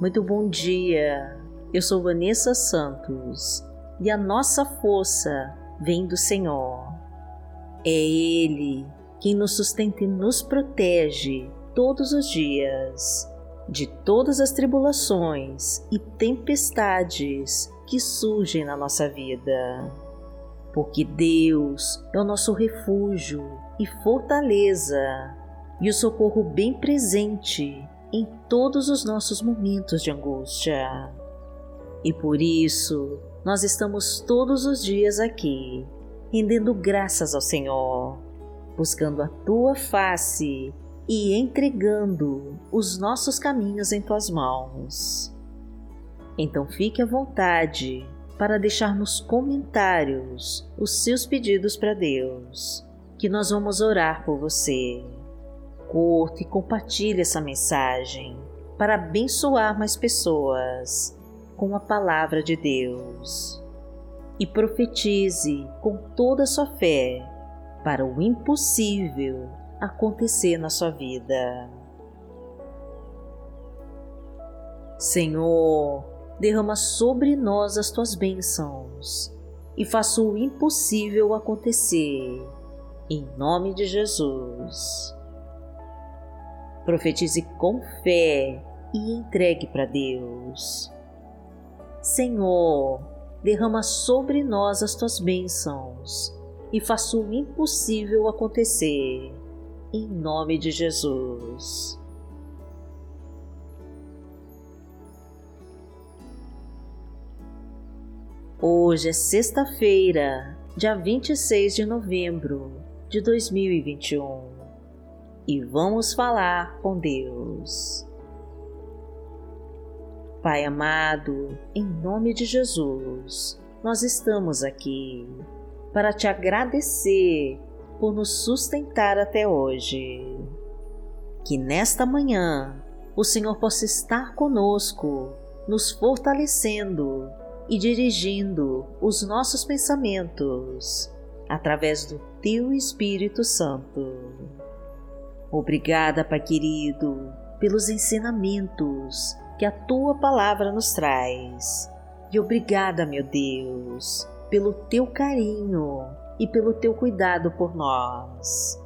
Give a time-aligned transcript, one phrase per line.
[0.00, 1.36] Muito bom dia.
[1.74, 3.62] Eu sou Vanessa Santos
[4.00, 6.90] e a nossa força vem do Senhor.
[7.84, 8.86] É Ele
[9.20, 13.30] quem nos sustenta e nos protege todos os dias
[13.68, 19.92] de todas as tribulações e tempestades que surgem na nossa vida.
[20.72, 23.44] Porque Deus é o nosso refúgio
[23.78, 25.36] e fortaleza
[25.78, 31.12] e o socorro bem presente em todos os nossos momentos de angústia.
[32.04, 35.86] E por isso, nós estamos todos os dias aqui,
[36.32, 38.18] rendendo graças ao Senhor,
[38.76, 40.72] buscando a tua face
[41.08, 45.34] e entregando os nossos caminhos em tuas mãos.
[46.38, 48.06] Então fique à vontade
[48.38, 52.86] para deixar nos comentários os seus pedidos para Deus,
[53.18, 55.04] que nós vamos orar por você.
[55.90, 58.38] Curta e compartilhe essa mensagem
[58.78, 61.18] para abençoar mais pessoas
[61.56, 63.62] com a palavra de Deus.
[64.38, 67.20] E profetize com toda a sua fé
[67.84, 69.48] para o impossível
[69.80, 71.68] acontecer na sua vida.
[74.98, 76.04] Senhor,
[76.38, 79.34] derrama sobre nós as tuas bênçãos
[79.76, 82.46] e faça o impossível acontecer,
[83.10, 85.19] em nome de Jesus.
[86.84, 90.90] Profetize com fé e entregue para Deus.
[92.02, 93.00] Senhor,
[93.42, 96.34] derrama sobre nós as tuas bênçãos
[96.72, 99.32] e faça o impossível acontecer,
[99.92, 101.98] em nome de Jesus.
[108.62, 112.72] Hoje é sexta-feira, dia 26 de novembro
[113.08, 114.49] de 2021
[115.46, 118.06] e vamos falar com Deus.
[120.42, 125.28] Pai amado, em nome de Jesus, nós estamos aqui
[125.92, 127.60] para te agradecer
[127.98, 130.24] por nos sustentar até hoje.
[131.44, 132.82] Que nesta manhã
[133.14, 135.32] o Senhor possa estar conosco,
[135.68, 137.28] nos fortalecendo
[137.68, 141.12] e dirigindo os nossos pensamentos
[141.48, 144.59] através do Teu Espírito Santo.
[145.50, 151.90] Obrigada, Pai querido, pelos ensinamentos que a Tua palavra nos traz.
[152.32, 156.06] E obrigada, meu Deus, pelo Teu carinho
[156.38, 158.80] e pelo teu cuidado por nós.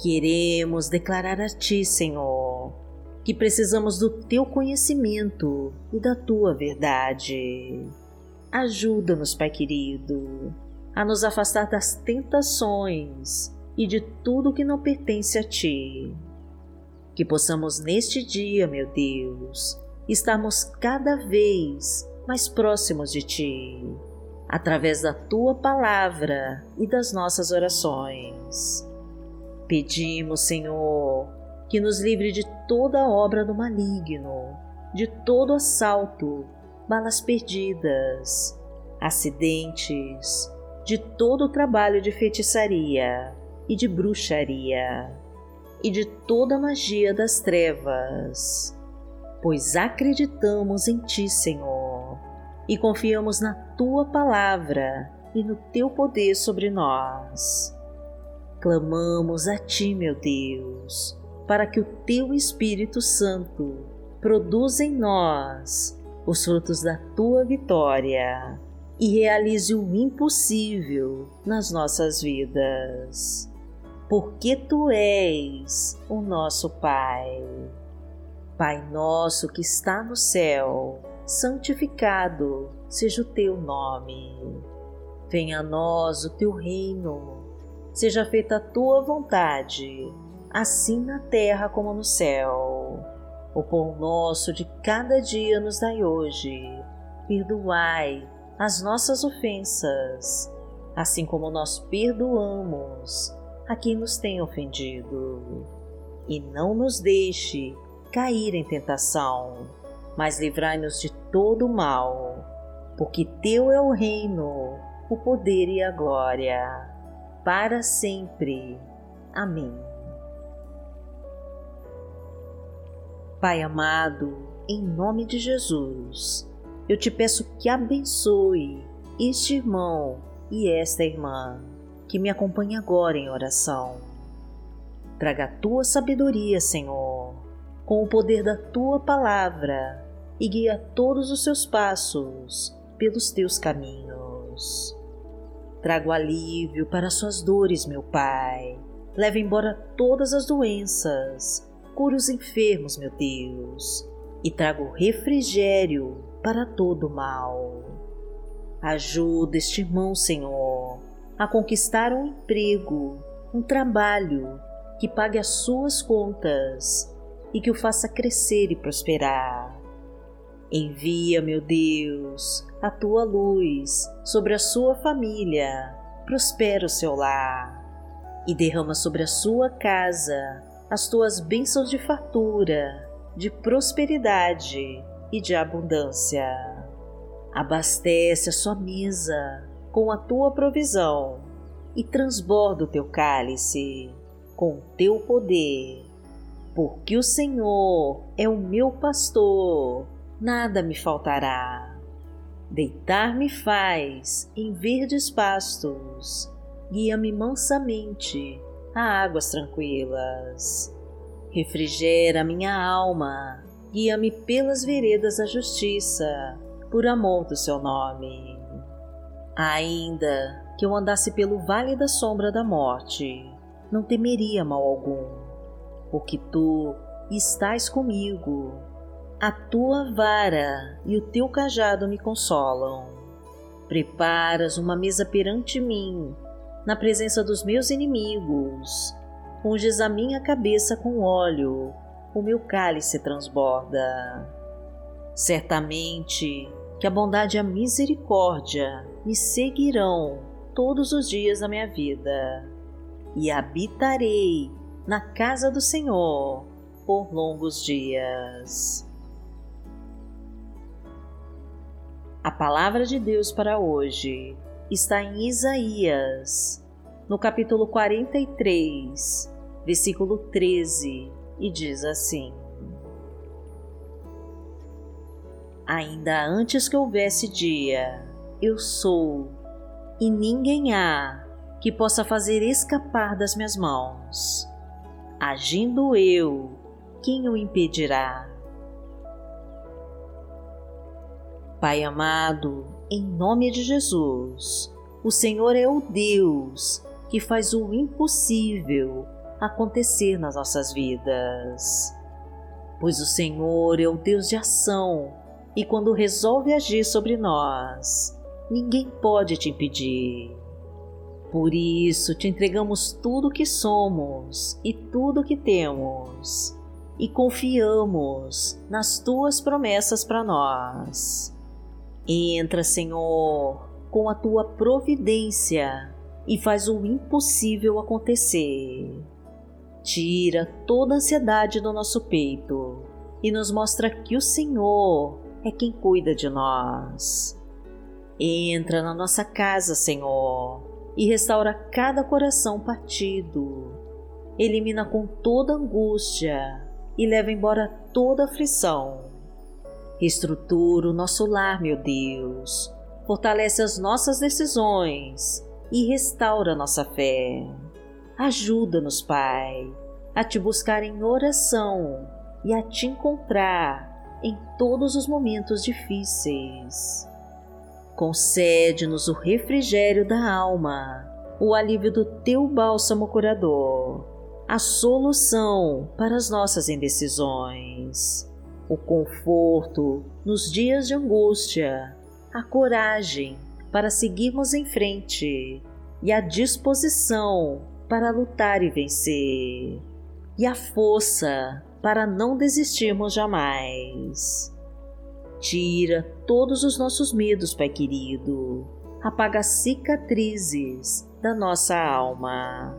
[0.00, 2.72] Queremos declarar a Ti, Senhor,
[3.24, 7.88] que precisamos do Teu conhecimento e da Tua verdade.
[8.52, 10.54] Ajuda-nos, Pai querido,
[10.94, 16.14] a nos afastar das tentações e de tudo que não pertence a Ti.
[17.14, 23.96] Que possamos neste dia, meu Deus, estarmos cada vez mais próximos de Ti
[24.48, 28.86] através da tua palavra e das nossas orações.
[29.66, 31.28] Pedimos, Senhor,
[31.68, 34.56] que nos livre de toda obra do maligno,
[34.94, 36.46] de todo assalto,
[36.88, 38.56] balas perdidas,
[39.00, 40.48] acidentes,
[40.84, 43.34] de todo trabalho de feitiçaria
[43.68, 45.10] e de bruxaria,
[45.82, 48.78] e de toda magia das trevas,
[49.42, 51.96] pois acreditamos em Ti, Senhor
[52.68, 57.74] e confiamos na tua palavra e no teu poder sobre nós.
[58.60, 61.16] Clamamos a ti, meu Deus,
[61.46, 63.76] para que o teu Espírito Santo
[64.20, 65.96] produza em nós
[66.26, 68.58] os frutos da tua vitória
[68.98, 73.48] e realize o impossível nas nossas vidas.
[74.08, 77.42] Porque tu és o nosso Pai.
[78.56, 84.62] Pai nosso que está no céu, santificado seja o teu nome.
[85.28, 87.44] Venha a nós o teu reino.
[87.92, 90.14] Seja feita a tua vontade,
[90.50, 93.04] assim na terra como no céu.
[93.56, 96.62] O pão nosso de cada dia nos dai hoje.
[97.26, 98.26] Perdoai
[98.56, 100.48] as nossas ofensas,
[100.94, 103.35] assim como nós perdoamos
[103.68, 105.64] a quem nos tem ofendido.
[106.28, 107.74] E não nos deixe
[108.12, 109.68] cair em tentação
[110.16, 112.44] mas livrai-nos de todo mal,
[112.96, 114.78] porque Teu é o reino,
[115.10, 116.90] o poder e a glória,
[117.44, 118.80] para sempre.
[119.34, 119.72] Amém.
[123.40, 126.50] Pai amado, em nome de Jesus,
[126.88, 128.82] eu te peço que abençoe
[129.20, 130.18] este irmão
[130.50, 131.60] e esta irmã
[132.08, 133.96] que me acompanha agora em oração.
[135.18, 137.34] Traga a tua sabedoria, Senhor,
[137.84, 140.04] com o poder da tua palavra
[140.38, 144.94] e guia todos os seus passos pelos teus caminhos.
[145.82, 148.78] Trago alívio para suas dores, meu Pai.
[149.16, 151.66] Leva embora todas as doenças.
[151.94, 154.06] Cura os enfermos, meu Deus.
[154.44, 157.82] E trago refrigério para todo o mal.
[158.82, 160.50] Ajuda este irmão, Senhor,
[161.38, 163.22] a conquistar um emprego,
[163.52, 164.60] um trabalho
[164.98, 167.14] que pague as suas contas
[167.52, 169.76] e que o faça crescer e prosperar.
[170.72, 175.94] Envia, meu Deus, a tua luz sobre a sua família,
[176.24, 177.84] prospera o seu lar
[178.48, 185.54] e derrama sobre a sua casa as tuas bênçãos de fartura, de prosperidade e de
[185.54, 186.48] abundância.
[187.52, 191.38] Abastece a sua mesa com a tua provisão
[191.96, 194.10] e transborda o teu cálice
[194.54, 196.04] com o teu poder,
[196.74, 200.06] porque o Senhor é o meu pastor
[200.38, 201.96] nada me faltará.
[202.70, 206.52] Deitar-me faz em verdes pastos,
[206.92, 208.60] guia-me mansamente
[208.94, 210.94] a águas tranquilas.
[211.50, 216.58] Refrigera minha alma, guia-me pelas veredas da justiça,
[216.90, 218.65] por amor do seu nome.
[219.56, 223.50] Ainda que eu andasse pelo vale da sombra da morte,
[223.90, 225.24] não temeria mal algum,
[226.10, 226.94] porque tu
[227.30, 228.74] estás comigo
[229.40, 233.06] a tua vara e o teu cajado me consolam.
[233.88, 236.34] Preparas uma mesa perante mim,
[236.86, 239.14] na presença dos meus inimigos.
[239.64, 241.94] Unges a minha cabeça com óleo,
[242.34, 244.46] o meu cálice transborda.
[245.34, 246.70] Certamente
[247.00, 250.38] que a bondade e a misericórdia me seguirão
[250.72, 252.64] todos os dias da minha vida,
[253.34, 254.70] e habitarei
[255.04, 256.64] na casa do Senhor
[257.04, 259.04] por longos dias.
[262.44, 264.56] A palavra de Deus para hoje
[264.88, 266.86] está em Isaías,
[267.28, 269.52] no capítulo 43,
[269.84, 272.54] versículo 13, e diz assim:
[275.84, 278.25] Ainda antes que houvesse dia,
[278.60, 279.50] eu sou,
[280.20, 281.44] e ninguém há
[281.80, 284.66] que possa fazer escapar das minhas mãos.
[285.38, 286.70] Agindo eu,
[287.22, 288.48] quem o impedirá?
[291.80, 294.92] Pai amado, em nome de Jesus,
[295.22, 299.26] o Senhor é o Deus que faz o impossível
[299.60, 302.14] acontecer nas nossas vidas.
[302.98, 305.34] Pois o Senhor é o Deus de ação
[305.76, 308.35] e quando resolve agir sobre nós,
[308.70, 310.56] ninguém pode te impedir.
[311.50, 316.76] Por isso te entregamos tudo o que somos e tudo o que temos
[317.18, 321.54] e confiamos nas tuas promessas para nós.
[322.28, 326.14] Entra, Senhor, com a tua providência
[326.46, 329.24] e faz o impossível acontecer.
[330.02, 333.02] Tira toda a ansiedade do nosso peito
[333.42, 337.55] e nos mostra que o Senhor é quem cuida de nós.
[338.38, 343.92] Entra na nossa casa, Senhor, e restaura cada coração partido.
[344.58, 346.82] Elimina com toda angústia
[347.16, 349.26] e leva embora toda aflição
[350.20, 352.90] Estrutura o nosso lar, meu Deus.
[353.26, 355.62] Fortalece as nossas decisões
[355.92, 357.66] e restaura nossa fé.
[358.38, 359.92] Ajuda-nos, Pai,
[360.34, 362.26] a te buscar em oração
[362.64, 367.28] e a te encontrar em todos os momentos difíceis.
[368.16, 371.24] Concede-nos o refrigério da alma,
[371.60, 374.24] o alívio do teu bálsamo curador,
[374.66, 378.50] a solução para as nossas indecisões
[378.88, 382.16] o conforto nos dias de angústia,
[382.52, 383.58] a coragem
[383.90, 385.82] para seguirmos em frente
[386.22, 390.00] e a disposição para lutar e vencer,
[390.56, 394.72] e a força para não desistirmos jamais.
[395.68, 398.86] Tira todos os nossos medos, Pai querido,
[399.22, 402.96] apaga as cicatrizes da nossa alma,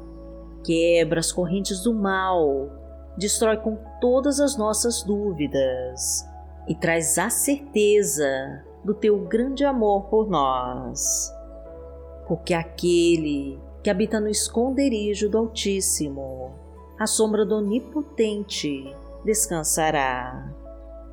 [0.63, 2.77] quebra as correntes do mal
[3.17, 6.25] destrói com todas as nossas dúvidas
[6.67, 11.33] e traz a certeza do teu grande amor por nós.
[12.27, 16.53] Porque aquele que habita no esconderijo do Altíssimo,
[16.99, 18.95] à sombra do Onipotente,
[19.25, 20.66] descansará.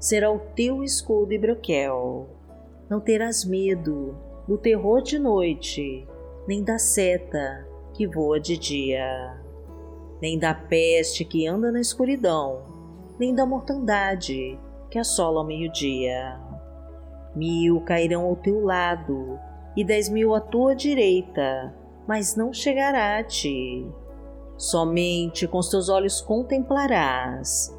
[0.00, 2.26] será o teu escudo e broquel.
[2.88, 4.16] Não terás medo
[4.48, 6.08] do terror de noite,
[6.48, 9.38] nem da seta que voa de dia,
[10.20, 12.62] nem da peste que anda na escuridão,
[13.18, 14.58] nem da mortandade
[14.90, 16.40] que assola ao meio-dia.
[17.36, 19.38] Mil cairão ao teu lado
[19.76, 21.72] e dez mil à tua direita,
[22.08, 23.86] mas não chegará a ti.
[24.56, 27.78] Somente com os teus olhos contemplarás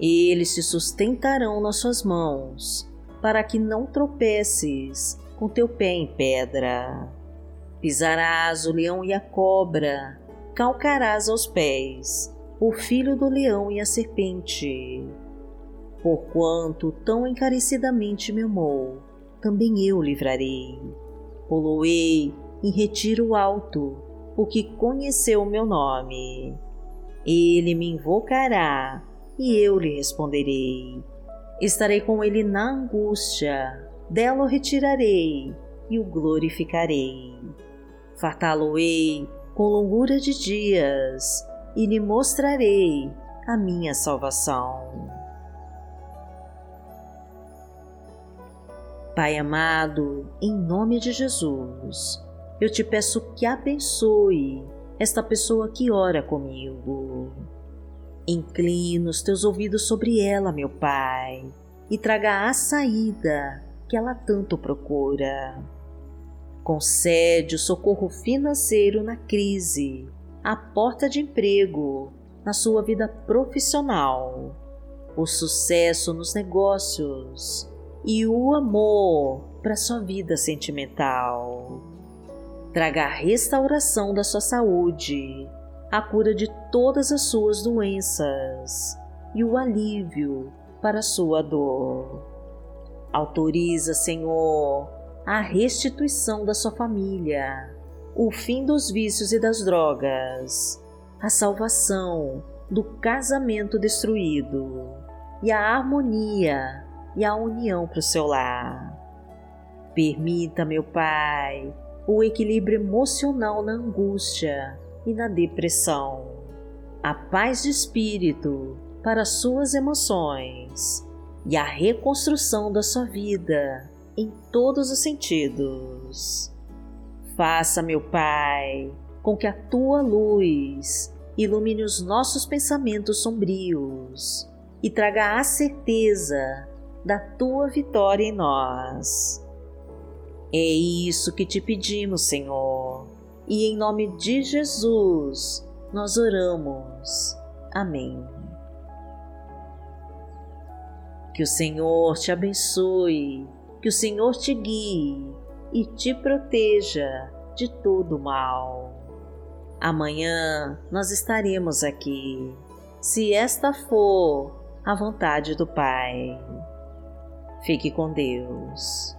[0.00, 2.90] Eles se sustentarão nas suas mãos,
[3.20, 7.06] para que não tropeces com teu pé em pedra.
[7.82, 10.18] Pisarás o leão e a cobra,
[10.54, 15.06] calcarás aos pés o filho do leão e a serpente.
[16.02, 18.98] Porquanto tão encarecidamente me amou,
[19.40, 20.78] também eu livrarei.
[21.46, 23.96] Poloei em retiro alto,
[24.34, 26.54] porque conheceu o meu nome.
[27.26, 29.02] Ele me invocará
[29.40, 31.02] e eu lhe responderei.
[31.62, 35.56] Estarei com ele na angústia, dela o retirarei
[35.88, 37.34] e o glorificarei.
[38.16, 41.42] Fartá-lo-ei com longura de dias
[41.74, 43.10] e lhe mostrarei
[43.46, 45.08] a minha salvação.
[49.16, 52.22] Pai amado, em nome de Jesus,
[52.60, 54.62] eu te peço que abençoe
[54.98, 57.32] esta pessoa que ora comigo.
[58.32, 61.44] Inclina os teus ouvidos sobre ela, meu Pai,
[61.90, 65.58] e traga a saída que ela tanto procura.
[66.62, 70.06] Concede o socorro financeiro na crise,
[70.44, 72.12] a porta de emprego,
[72.44, 74.54] na sua vida profissional,
[75.16, 77.68] o sucesso nos negócios
[78.04, 81.82] e o amor para sua vida sentimental.
[82.72, 85.48] Traga a restauração da sua saúde,
[85.90, 88.96] a cura de todas as suas doenças
[89.34, 92.24] e o alívio para sua dor.
[93.12, 94.88] Autoriza, Senhor,
[95.26, 97.74] a restituição da sua família,
[98.14, 100.80] o fim dos vícios e das drogas,
[101.20, 104.90] a salvação do casamento destruído
[105.42, 106.84] e a harmonia
[107.16, 108.96] e a união para o seu lar.
[109.92, 111.74] Permita, meu Pai,
[112.06, 116.26] o equilíbrio emocional na angústia e na depressão,
[117.02, 121.06] a paz de espírito para suas emoções
[121.46, 126.52] e a reconstrução da sua vida em todos os sentidos.
[127.36, 128.92] Faça, meu Pai,
[129.22, 134.48] com que a tua luz ilumine os nossos pensamentos sombrios
[134.82, 136.68] e traga a certeza
[137.04, 139.44] da tua vitória em nós.
[140.52, 142.69] É isso que te pedimos, Senhor,
[143.46, 147.36] e em nome de Jesus nós oramos.
[147.74, 148.22] Amém.
[151.34, 153.46] Que o Senhor te abençoe,
[153.80, 155.34] que o Senhor te guie
[155.72, 158.92] e te proteja de todo mal.
[159.80, 162.54] Amanhã nós estaremos aqui,
[163.00, 166.38] se esta for a vontade do Pai.
[167.64, 169.16] Fique com Deus.